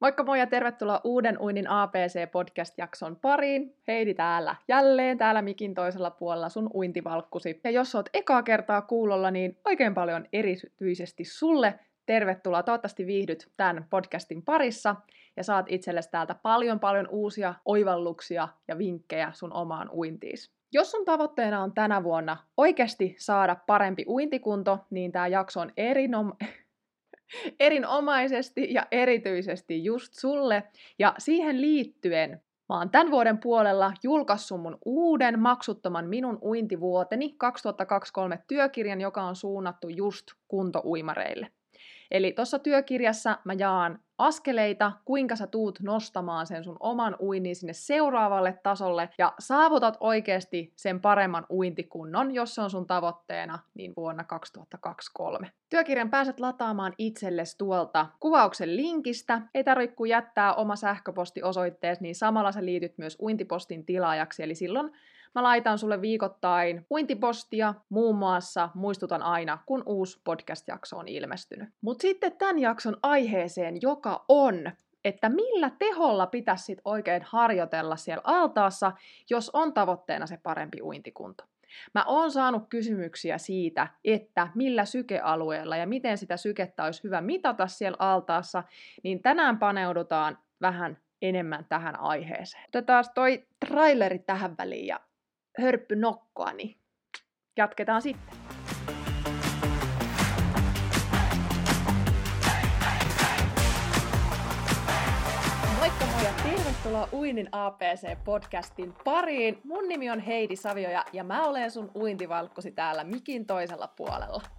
[0.00, 3.76] Moikka moi ja tervetuloa uuden Uinin APC-podcast-jakson pariin.
[3.88, 7.60] Heidi täällä jälleen, täällä mikin toisella puolella sun uintivalkkusi.
[7.64, 12.62] Ja jos oot ekaa kertaa kuulolla, niin oikein paljon erityisesti sulle tervetuloa.
[12.62, 14.96] Toivottavasti viihdyt tämän podcastin parissa
[15.36, 20.52] ja saat itsellesi täältä paljon paljon uusia oivalluksia ja vinkkejä sun omaan uintiis.
[20.72, 26.36] Jos sun tavoitteena on tänä vuonna oikeasti saada parempi uintikunto, niin tämä jakso on erinom-
[27.60, 30.62] erinomaisesti ja erityisesti just sulle.
[30.98, 38.38] Ja siihen liittyen mä oon tämän vuoden puolella julkaissut mun uuden maksuttoman Minun uintivuoteni 2023
[38.48, 41.50] työkirjan, joka on suunnattu just kuntouimareille.
[42.10, 47.72] Eli tuossa työkirjassa mä jaan askeleita, kuinka sä tuut nostamaan sen sun oman uinnin sinne
[47.72, 54.24] seuraavalle tasolle ja saavutat oikeasti sen paremman uintikunnon, jos se on sun tavoitteena, niin vuonna
[54.24, 55.50] 2023.
[55.70, 59.42] Työkirjan pääset lataamaan itsellesi tuolta kuvauksen linkistä.
[59.54, 64.92] Ei tarvitse kuin jättää oma sähköpostiosoitteesi, niin samalla sä liityt myös uintipostin tilaajaksi, eli silloin
[65.34, 71.68] Mä laitan sulle viikoittain uintipostia, muun muassa muistutan aina, kun uusi podcast-jakso on ilmestynyt.
[71.80, 74.72] Mutta sitten tämän jakson aiheeseen, joka on
[75.04, 78.92] että millä teholla pitäisi sit oikein harjoitella siellä altaassa,
[79.30, 81.44] jos on tavoitteena se parempi uintikunto.
[81.94, 87.66] Mä oon saanut kysymyksiä siitä, että millä sykealueella ja miten sitä sykettä olisi hyvä mitata
[87.66, 88.62] siellä altaassa,
[89.02, 92.64] niin tänään paneudutaan vähän enemmän tähän aiheeseen.
[92.68, 95.00] Otetaan toi traileri tähän väliin ja
[95.60, 96.76] hörppy nokkoa, niin
[97.56, 98.38] jatketaan sitten.
[105.78, 106.04] Moikka
[106.42, 109.60] tervetuloa Uinin APC-podcastin pariin.
[109.64, 114.57] Mun nimi on Heidi Savioja ja mä olen sun uintivalkkosi täällä mikin toisella puolella.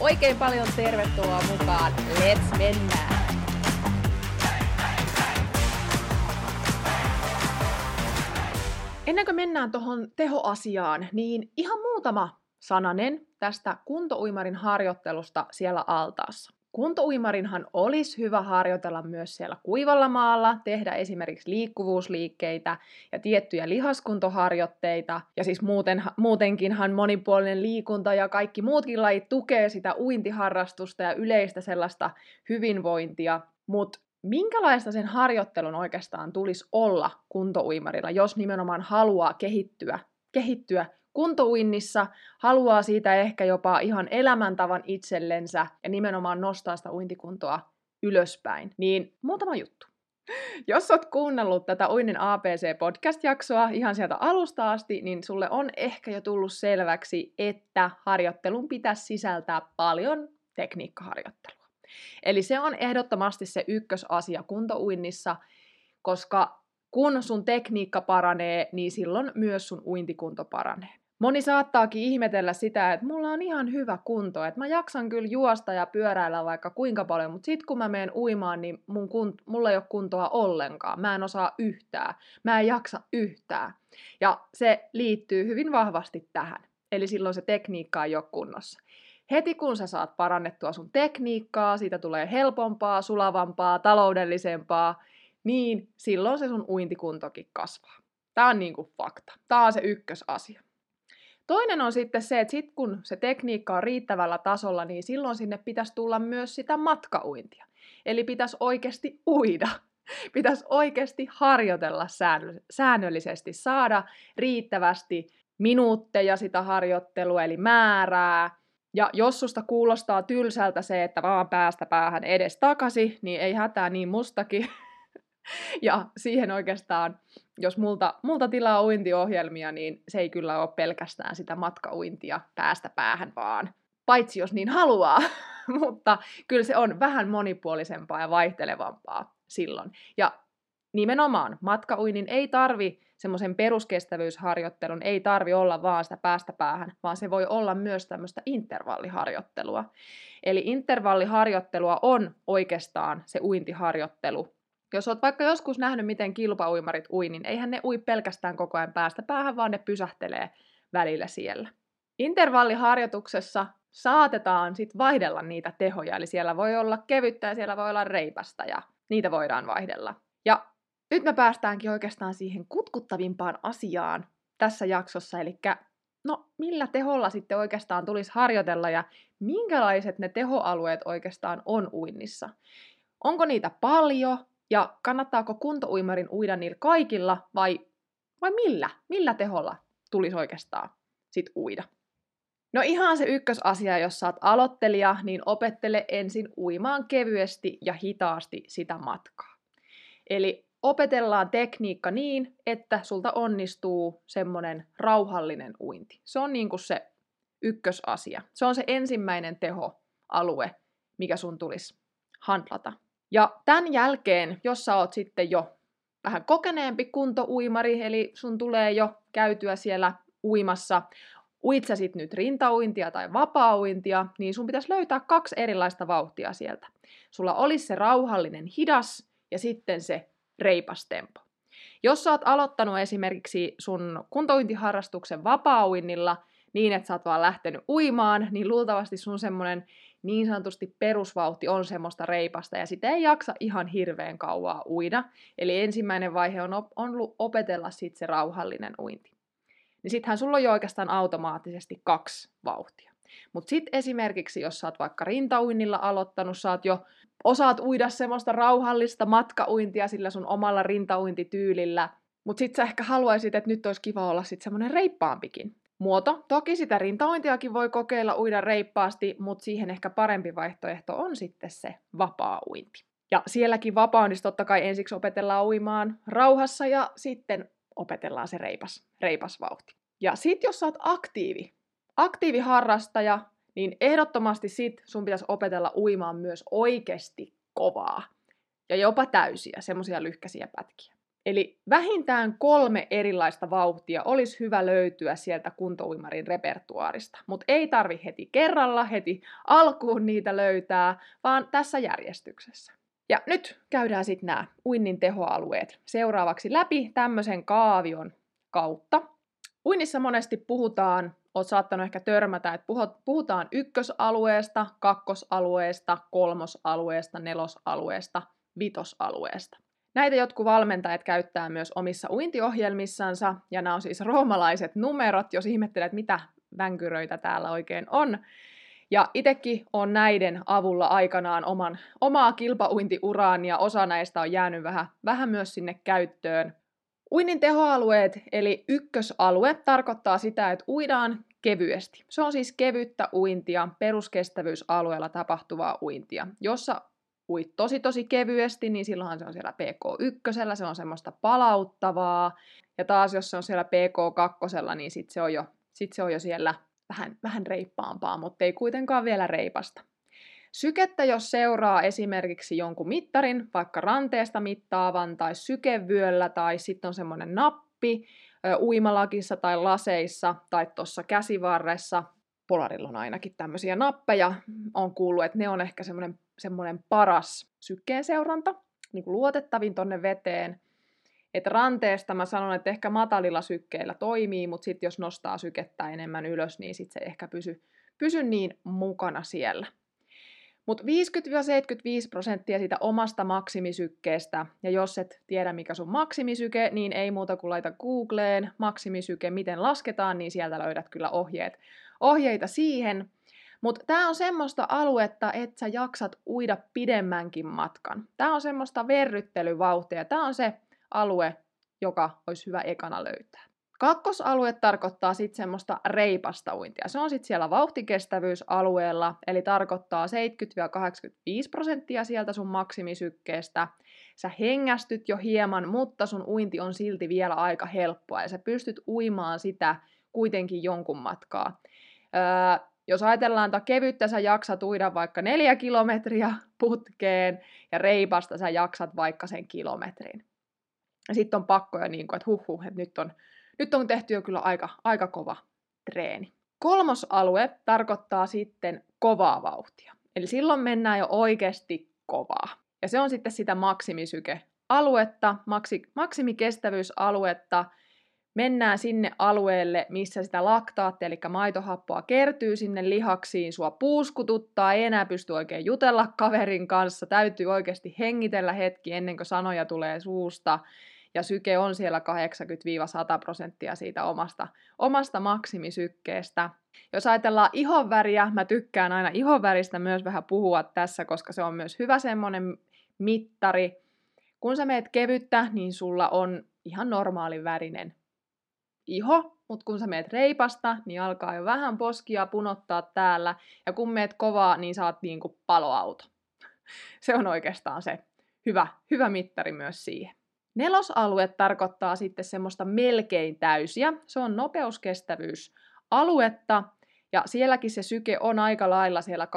[0.00, 3.14] Oikein paljon tervetuloa mukaan, let's mennään!
[9.06, 16.63] Ennen kuin mennään tuohon tehoasiaan, niin ihan muutama sananen tästä kuntouimarin harjoittelusta siellä altaassa.
[16.74, 22.76] Kuntouimarinhan olisi hyvä harjoitella myös siellä kuivalla maalla, tehdä esimerkiksi liikkuvuusliikkeitä
[23.12, 25.20] ja tiettyjä lihaskuntoharjoitteita.
[25.36, 31.60] Ja siis muuten, muutenkinhan monipuolinen liikunta ja kaikki muutkin lajit tukee sitä uintiharrastusta ja yleistä
[31.60, 32.10] sellaista
[32.48, 33.40] hyvinvointia.
[33.66, 39.98] Mutta minkälaista sen harjoittelun oikeastaan tulisi olla kuntouimarilla, jos nimenomaan haluaa kehittyä,
[40.32, 42.06] kehittyä kuntouinnissa,
[42.38, 47.60] haluaa siitä ehkä jopa ihan elämäntavan itsellensä ja nimenomaan nostaa sitä uintikuntoa
[48.02, 49.86] ylöspäin, niin muutama juttu.
[50.66, 56.20] Jos oot kuunnellut tätä Uinnin APC-podcast-jaksoa ihan sieltä alusta asti, niin sulle on ehkä jo
[56.20, 61.64] tullut selväksi, että harjoittelun pitäisi sisältää paljon tekniikkaharjoittelua.
[62.22, 65.36] Eli se on ehdottomasti se ykkösasia kuntouinnissa,
[66.02, 71.03] koska kun sun tekniikka paranee, niin silloin myös sun uintikunto paranee.
[71.18, 75.72] Moni saattaakin ihmetellä sitä, että mulla on ihan hyvä kunto, että mä jaksan kyllä juosta
[75.72, 79.70] ja pyöräillä vaikka kuinka paljon, mutta sit kun mä menen uimaan, niin mun kunt- mulla
[79.70, 81.00] ei ole kuntoa ollenkaan.
[81.00, 82.14] Mä en osaa yhtään.
[82.42, 83.74] Mä en jaksa yhtään.
[84.20, 86.64] Ja se liittyy hyvin vahvasti tähän.
[86.92, 88.80] Eli silloin se tekniikka ei ole kunnossa.
[89.30, 95.02] Heti kun sä saat parannettua sun tekniikkaa, siitä tulee helpompaa, sulavampaa, taloudellisempaa,
[95.44, 97.96] niin silloin se sun uintikuntokin kasvaa.
[98.34, 99.34] Tämä on niinku fakta.
[99.48, 100.60] Tämä on se ykkösasia.
[101.46, 105.58] Toinen on sitten se, että sit kun se tekniikka on riittävällä tasolla, niin silloin sinne
[105.58, 107.66] pitäisi tulla myös sitä matkauintia.
[108.06, 109.68] Eli pitäisi oikeasti uida.
[110.32, 112.06] Pitäisi oikeasti harjoitella
[112.70, 114.04] säännöllisesti, saada
[114.36, 115.26] riittävästi
[115.58, 118.50] minuutteja sitä harjoittelua, eli määrää,
[118.94, 123.90] ja jos susta kuulostaa tylsältä se, että vaan päästä päähän edes takaisin, niin ei hätää
[123.90, 124.68] niin mustakin.
[125.82, 127.18] ja siihen oikeastaan,
[127.58, 133.32] jos multa, multa tilaa uintiohjelmia, niin se ei kyllä ole pelkästään sitä matkauintia päästä päähän
[133.36, 133.74] vaan.
[134.06, 135.18] Paitsi jos niin haluaa,
[135.80, 136.18] mutta
[136.48, 139.90] kyllä se on vähän monipuolisempaa ja vaihtelevampaa silloin.
[140.16, 140.32] Ja
[140.92, 147.30] nimenomaan matkauinnin ei tarvi semmoisen peruskestävyysharjoittelun, ei tarvi olla vaan sitä päästä päähän, vaan se
[147.30, 149.84] voi olla myös tämmöistä intervalliharjoittelua.
[150.42, 154.54] Eli intervalliharjoittelua on oikeastaan se uintiharjoittelu.
[154.94, 158.92] Jos olet vaikka joskus nähnyt, miten kilpauimarit ui, niin eihän ne ui pelkästään koko ajan
[158.92, 160.50] päästä päähän, vaan ne pysähtelee
[160.92, 161.68] välillä siellä.
[162.18, 168.04] Intervalliharjoituksessa saatetaan sitten vaihdella niitä tehoja, eli siellä voi olla kevyttä ja siellä voi olla
[168.04, 170.14] reipasta ja niitä voidaan vaihdella.
[170.44, 170.66] Ja
[171.10, 174.26] nyt me päästäänkin oikeastaan siihen kutkuttavimpaan asiaan
[174.58, 175.58] tässä jaksossa, eli
[176.24, 179.04] no millä teholla sitten oikeastaan tulisi harjoitella ja
[179.40, 182.48] minkälaiset ne tehoalueet oikeastaan on uinnissa.
[183.24, 184.38] Onko niitä paljon
[184.70, 187.80] ja kannattaako kuntouimarin uida niillä kaikilla vai,
[188.40, 188.90] vai millä?
[189.08, 189.76] Millä teholla
[190.10, 190.90] tulisi oikeastaan
[191.30, 191.82] sit uida?
[192.72, 198.98] No ihan se ykkösasia, jos saat aloittelija, niin opettele ensin uimaan kevyesti ja hitaasti sitä
[198.98, 199.54] matkaa.
[200.30, 206.20] Eli opetellaan tekniikka niin, että sulta onnistuu semmoinen rauhallinen uinti.
[206.24, 207.06] Se on niin kuin se
[207.62, 208.42] ykkösasia.
[208.52, 210.74] Se on se ensimmäinen tehoalue,
[211.18, 211.96] mikä sun tulisi
[212.40, 212.92] handlata.
[213.30, 215.76] Ja tämän jälkeen, jos sä oot sitten jo
[216.24, 221.02] vähän kokeneempi kuntouimari, eli sun tulee jo käytyä siellä uimassa,
[221.64, 226.86] uit sä sit nyt rintauintia tai vapaa-uintia, niin sun pitäisi löytää kaksi erilaista vauhtia sieltä.
[227.30, 230.28] Sulla olisi se rauhallinen hidas ja sitten se
[230.58, 231.40] reipas tempo.
[232.02, 236.36] Jos sä oot aloittanut esimerkiksi sun kuntouintiharrastuksen vapaa-uinnilla
[236.74, 239.86] niin, että sä oot vaan lähtenyt uimaan, niin luultavasti sun semmonen
[240.22, 245.24] niin sanotusti perusvauhti on semmoista reipasta ja sitä ei jaksa ihan hirveän kauaa uida.
[245.58, 249.30] Eli ensimmäinen vaihe on, op- on opetella sitten se rauhallinen uinti.
[250.02, 253.12] Niin sittenhän sulla on jo oikeastaan automaattisesti kaksi vauhtia.
[253.52, 257.04] Mutta sitten esimerkiksi, jos sä oot vaikka rintauinnilla aloittanut, sä oot jo
[257.44, 262.08] osaat uida semmoista rauhallista matkauintia sillä sun omalla rintauintityylillä,
[262.44, 266.44] mutta sit sä ehkä haluaisit, että nyt olisi kiva olla sitten semmoinen reippaampikin muoto.
[266.48, 271.94] Toki sitä rintauintiakin voi kokeilla uida reippaasti, mutta siihen ehkä parempi vaihtoehto on sitten se
[272.18, 273.04] vapaa-uinti.
[273.30, 279.60] Ja sielläkin vapaa totta kai ensiksi opetellaan uimaan rauhassa ja sitten opetellaan se reipas, reipas
[279.60, 279.96] vauhti.
[280.20, 281.74] Ja sit jos sä oot aktiivi,
[282.16, 283.40] aktiiviharrastaja,
[283.74, 288.22] niin ehdottomasti sit sun pitäisi opetella uimaan myös oikeasti kovaa.
[288.88, 291.14] Ja jopa täysiä, semmoisia lyhkäisiä pätkiä.
[291.46, 297.38] Eli vähintään kolme erilaista vauhtia olisi hyvä löytyä sieltä kuntouimarin repertuaarista.
[297.46, 302.92] Mutta ei tarvi heti kerralla, heti alkuun niitä löytää, vaan tässä järjestyksessä.
[303.28, 308.32] Ja nyt käydään sitten nämä uinnin tehoalueet seuraavaksi läpi tämmöisen kaavion
[308.70, 309.22] kautta.
[309.86, 312.86] Uinnissa monesti puhutaan, oot saattanut ehkä törmätä, että
[313.24, 318.42] puhutaan ykkösalueesta, kakkosalueesta, kolmosalueesta, nelosalueesta,
[318.78, 319.83] vitosalueesta.
[320.14, 326.12] Näitä jotkut valmentajat käyttää myös omissa uintiohjelmissansa, ja nämä on siis roomalaiset numerot, jos ihmettelet,
[326.12, 326.40] mitä
[326.78, 328.38] vänkyröitä täällä oikein on.
[329.10, 335.06] Ja itsekin on näiden avulla aikanaan oman, omaa kilpauintiuraan, ja osa näistä on jäänyt vähän,
[335.24, 336.76] vähän myös sinne käyttöön.
[337.32, 342.24] Uinnin tehoalueet, eli ykkösalue, tarkoittaa sitä, että uidaan kevyesti.
[342.28, 347.00] Se on siis kevyttä uintia, peruskestävyysalueella tapahtuvaa uintia, jossa
[347.50, 352.52] uit tosi tosi kevyesti, niin silloinhan se on siellä PK1, se on semmoista palauttavaa.
[352.98, 356.32] Ja taas jos se on siellä PK2, niin sitten se on jo, sit se on
[356.32, 356.74] jo siellä
[357.08, 360.04] vähän, vähän reippaampaa, mutta ei kuitenkaan vielä reipasta.
[360.72, 367.54] Sykettä jos seuraa esimerkiksi jonkun mittarin, vaikka ranteesta mittaavan tai sykevyöllä tai sitten on semmoinen
[367.54, 368.26] nappi
[368.80, 372.22] uimalakissa tai laseissa tai tuossa käsivarressa,
[372.66, 374.54] Polarilla on ainakin tämmöisiä nappeja,
[374.94, 378.74] on kuullut, että ne on ehkä semmoinen, semmoinen paras sykkeen seuranta,
[379.12, 380.80] niin kuin luotettavin tonne veteen.
[381.54, 386.46] Et ranteesta mä sanon, että ehkä matalilla sykkeillä toimii, mutta sitten jos nostaa sykettä enemmän
[386.46, 387.82] ylös, niin sitten se ehkä pysy,
[388.18, 389.86] pysy niin mukana siellä.
[390.86, 391.06] Mutta 50-75
[392.30, 397.70] prosenttia siitä omasta maksimisykkeestä, ja jos et tiedä mikä sun maksimisyke, niin ei muuta kuin
[397.70, 401.78] laita Googleen maksimisyke, miten lasketaan, niin sieltä löydät kyllä ohjeet,
[402.20, 403.30] ohjeita siihen.
[403.84, 408.28] Mutta tämä on semmoista aluetta, että sä jaksat uida pidemmänkin matkan.
[408.36, 410.24] Tämä on semmoista verryttelyvauhtia.
[410.24, 410.74] Tämä on se
[411.14, 411.56] alue,
[412.00, 413.62] joka olisi hyvä ekana löytää.
[413.98, 417.08] Kakkosalue tarkoittaa sitten semmoista reipasta uintia.
[417.08, 420.30] Se on sitten siellä vauhtikestävyysalueella, eli tarkoittaa 70-85
[421.70, 423.88] prosenttia sieltä sun maksimisykkeestä.
[424.36, 429.00] Sä hengästyt jo hieman, mutta sun uinti on silti vielä aika helppoa ja sä pystyt
[429.08, 429.96] uimaan sitä
[430.32, 431.80] kuitenkin jonkun matkaa.
[432.36, 437.60] Öö, jos ajatellaan, että kevyttä sä jaksat uida vaikka neljä kilometriä putkeen
[437.92, 440.44] ja reipasta sä jaksat vaikka sen kilometrin.
[441.28, 443.32] Ja sitten on pakko jo niin kuin, että huh, huh että nyt on,
[443.78, 445.56] nyt on tehty jo kyllä aika, aika kova
[446.10, 446.52] treeni.
[446.78, 450.12] Kolmos alue tarkoittaa sitten kovaa vauhtia.
[450.36, 452.68] Eli silloin mennään jo oikeasti kovaa.
[453.02, 457.84] Ja se on sitten sitä maksimisyke-aluetta, maksi, maksimikestävyysaluetta.
[458.54, 465.26] Mennään sinne alueelle, missä sitä laktaattia, eli maitohappoa kertyy sinne lihaksiin, sua puuskututtaa, ei enää
[465.26, 470.78] pysty oikein jutella kaverin kanssa, täytyy oikeasti hengitellä hetki ennen kuin sanoja tulee suusta
[471.34, 472.22] ja syke on siellä 80-100
[473.44, 474.68] prosenttia siitä omasta,
[474.98, 476.70] omasta maksimisykkeestä.
[477.12, 481.98] Jos ajatellaan ihonväriä, mä tykkään aina ihonväristä myös vähän puhua tässä, koska se on myös
[481.98, 482.78] hyvä semmoinen
[483.18, 483.96] mittari.
[484.60, 488.14] Kun sä meet kevyttä, niin sulla on ihan normaali värinen
[489.06, 493.54] iho, mutta kun sä meet reipasta, niin alkaa jo vähän poskia punottaa täällä,
[493.86, 496.24] ja kun meet kovaa, niin saat niin kuin paloauto.
[497.20, 498.18] Se on oikeastaan se
[498.66, 500.36] hyvä, hyvä mittari myös siihen.
[500.74, 504.12] Nelosalue tarkoittaa sitten semmoista melkein täysiä.
[504.26, 506.84] Se on nopeuskestävyysaluetta,
[507.32, 509.48] ja sielläkin se syke on aika lailla siellä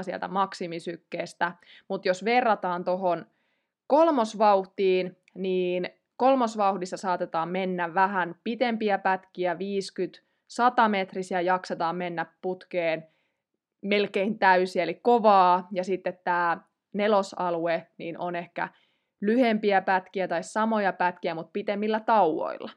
[0.00, 1.52] 80-100 sieltä maksimisykkeestä,
[1.88, 3.26] mutta jos verrataan tuohon
[3.86, 9.56] kolmosvauhtiin, niin kolmosvauhdissa saatetaan mennä vähän pitempiä pätkiä, 50-100
[10.88, 13.06] metrisiä jaksetaan mennä putkeen
[13.82, 16.60] melkein täysiä, eli kovaa, ja sitten tämä
[16.92, 18.68] nelosalue niin on ehkä
[19.20, 22.70] lyhempiä pätkiä tai samoja pätkiä, mutta pitemmillä tauoilla.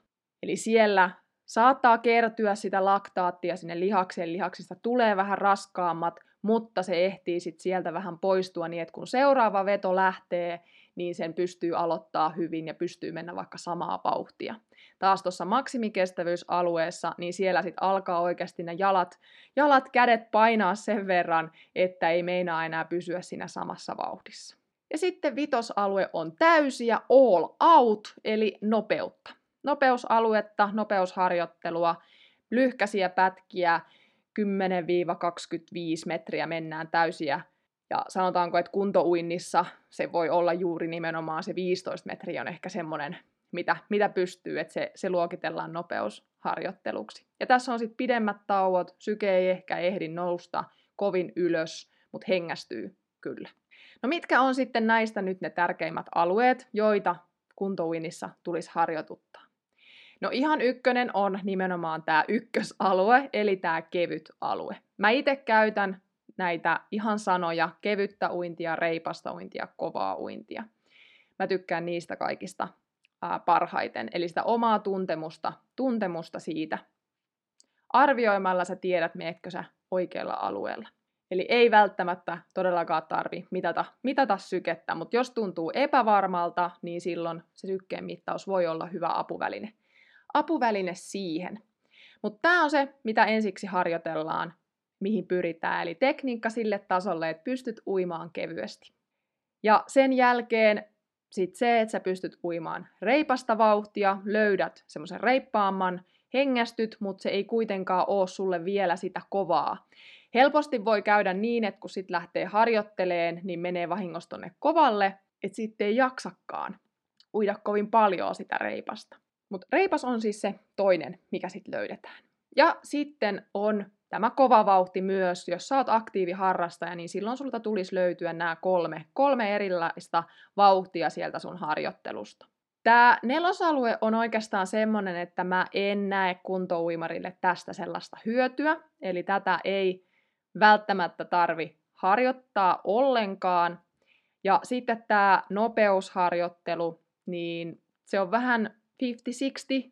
[0.44, 1.12] Eli siellä
[1.46, 7.94] saattaa kertyä sitä laktaattia sinne lihakseen, lihaksista tulee vähän raskaammat, mutta se ehtii sitten sieltä
[7.94, 10.60] vähän poistua niin, että kun seuraava veto lähtee,
[10.98, 14.56] niin sen pystyy aloittaa hyvin ja pystyy mennä vaikka samaa vauhtia.
[15.00, 19.20] Taas tuossa maksimikestävyysalueessa, niin siellä sitten alkaa oikeasti ne jalat,
[19.56, 24.58] jalat, kädet painaa sen verran, että ei meinaa enää pysyä siinä samassa vauhdissa.
[24.92, 29.34] Ja sitten vitosalue on täysi ja all out, eli nopeutta.
[29.64, 31.96] Nopeusaluetta, nopeusharjoittelua,
[32.52, 33.82] lyhkäisiä pätkiä,
[34.40, 34.44] 10-25
[36.06, 37.42] metriä mennään täysiä.
[37.90, 43.18] Ja sanotaanko, että kuntouinnissa se voi olla juuri nimenomaan se 15 metriä on ehkä semmoinen,
[43.52, 47.26] mitä, mitä pystyy, että se, se luokitellaan nopeusharjoitteluksi.
[47.40, 50.64] Ja tässä on sitten pidemmät tauot, syke ei ehkä ehdi nousta
[50.96, 53.50] kovin ylös, mutta hengästyy kyllä.
[54.04, 57.16] No mitkä on sitten näistä nyt ne tärkeimmät alueet, joita
[57.56, 59.42] kuntouinnissa tulisi harjoituttaa?
[60.22, 64.78] No ihan ykkönen on nimenomaan tämä ykkösalue, eli tämä kevyt alue.
[64.98, 66.02] Mä itse käytän
[66.38, 70.64] näitä ihan sanoja, kevyttä uintia, reipasta uintia, kovaa uintia.
[71.40, 72.68] Mä tykkään niistä kaikista
[73.22, 76.78] ää, parhaiten, eli sitä omaa tuntemusta, tuntemusta siitä.
[77.90, 80.90] Arvioimalla sä tiedät, meetkö sä oikealla alueella.
[81.32, 87.68] Eli ei välttämättä todellakaan tarvi mitata, mitata sykettä, mutta jos tuntuu epävarmalta, niin silloin se
[87.68, 89.74] sykkeen mittaus voi olla hyvä apuväline.
[90.34, 91.64] Apuväline siihen.
[92.22, 94.54] Mutta tämä on se, mitä ensiksi harjoitellaan,
[95.00, 98.94] mihin pyritään, eli tekniikka sille tasolle, että pystyt uimaan kevyesti.
[99.64, 100.86] Ja sen jälkeen
[101.32, 107.44] sit se, että sä pystyt uimaan reipasta vauhtia, löydät semmoisen reippaamman, hengästyt, mutta se ei
[107.44, 109.88] kuitenkaan ole sulle vielä sitä kovaa.
[110.34, 115.56] Helposti voi käydä niin, että kun sitten lähtee harjoitteleen, niin menee vahingossa tonne kovalle, että
[115.56, 116.80] sitten ei jaksakaan
[117.34, 119.18] uida kovin paljon sitä reipasta.
[119.50, 122.24] Mutta reipas on siis se toinen, mikä sitten löydetään.
[122.56, 127.96] Ja sitten on tämä kova vauhti myös, jos sä oot aktiiviharrastaja, niin silloin sulta tulisi
[127.96, 130.24] löytyä nämä kolme, kolme erilaista
[130.58, 132.48] vauhtia sieltä sun harjoittelusta.
[132.84, 139.60] Tämä nelosalue on oikeastaan semmoinen, että mä en näe kuntouimarille tästä sellaista hyötyä, eli tätä
[139.64, 140.06] ei
[140.60, 143.80] välttämättä tarvi harjoittaa ollenkaan.
[144.44, 149.92] Ja sitten tämä nopeusharjoittelu, niin se on vähän 50-60,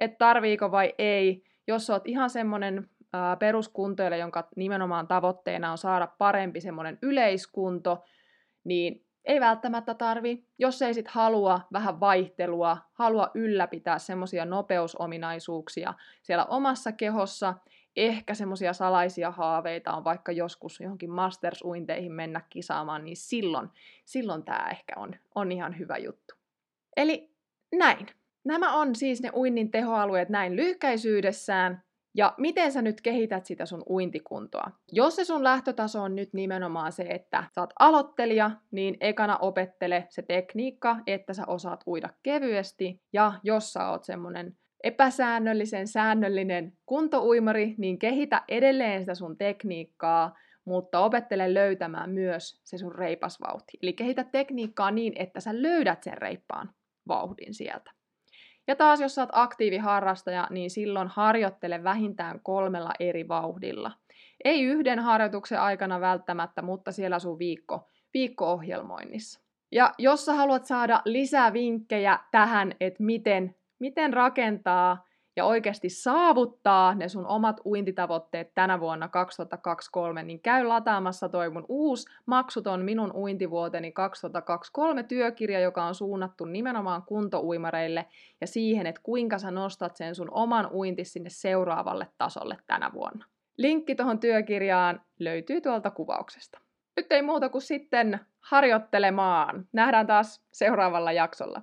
[0.00, 1.44] että tarviiko vai ei.
[1.66, 2.88] Jos oot ihan semmoinen
[3.38, 8.04] peruskuntoille, jonka nimenomaan tavoitteena on saada parempi semmoinen yleiskunto,
[8.64, 10.46] niin ei välttämättä tarvi.
[10.58, 17.54] Jos ei sit halua vähän vaihtelua, halua ylläpitää semmoisia nopeusominaisuuksia siellä omassa kehossa,
[17.96, 23.68] ehkä semmoisia salaisia haaveita on vaikka joskus johonkin masters-uinteihin mennä kisaamaan, niin silloin,
[24.04, 26.34] silloin tämä ehkä on, on ihan hyvä juttu.
[26.96, 27.30] Eli
[27.74, 28.06] näin.
[28.44, 31.82] Nämä on siis ne uinnin tehoalueet näin lyhkäisyydessään.
[32.16, 34.70] Ja miten sä nyt kehität sitä sun uintikuntoa?
[34.92, 40.06] Jos se sun lähtötaso on nyt nimenomaan se, että sä oot aloittelija, niin ekana opettele
[40.08, 43.00] se tekniikka, että sä osaat uida kevyesti.
[43.12, 51.00] Ja jos sä oot semmonen epäsäännöllisen säännöllinen kuntouimari, niin kehitä edelleen sitä sun tekniikkaa, mutta
[51.00, 53.78] opettele löytämään myös se sun reipasvauhti.
[53.82, 56.70] Eli kehitä tekniikkaa niin, että sä löydät sen reippaan
[57.08, 57.95] vauhdin sieltä.
[58.68, 63.92] Ja taas jos olet aktiiviharrastaja, niin silloin harjoittele vähintään kolmella eri vauhdilla.
[64.44, 69.40] Ei yhden harjoituksen aikana välttämättä, mutta siellä sun viikko, viikko-ohjelmoinnissa.
[69.72, 75.05] Ja jos sä haluat saada lisää vinkkejä tähän, että miten, miten rakentaa
[75.36, 81.66] ja oikeasti saavuttaa ne sun omat uintitavoitteet tänä vuonna 2023, niin käy lataamassa toi mun
[81.68, 88.06] uusi maksuton minun uintivuoteni 2023 työkirja, joka on suunnattu nimenomaan kuntouimareille
[88.40, 93.26] ja siihen, että kuinka sä nostat sen sun oman uinti sinne seuraavalle tasolle tänä vuonna.
[93.58, 96.58] Linkki tuohon työkirjaan löytyy tuolta kuvauksesta.
[96.96, 99.68] Nyt ei muuta kuin sitten harjoittelemaan.
[99.72, 101.62] Nähdään taas seuraavalla jaksolla.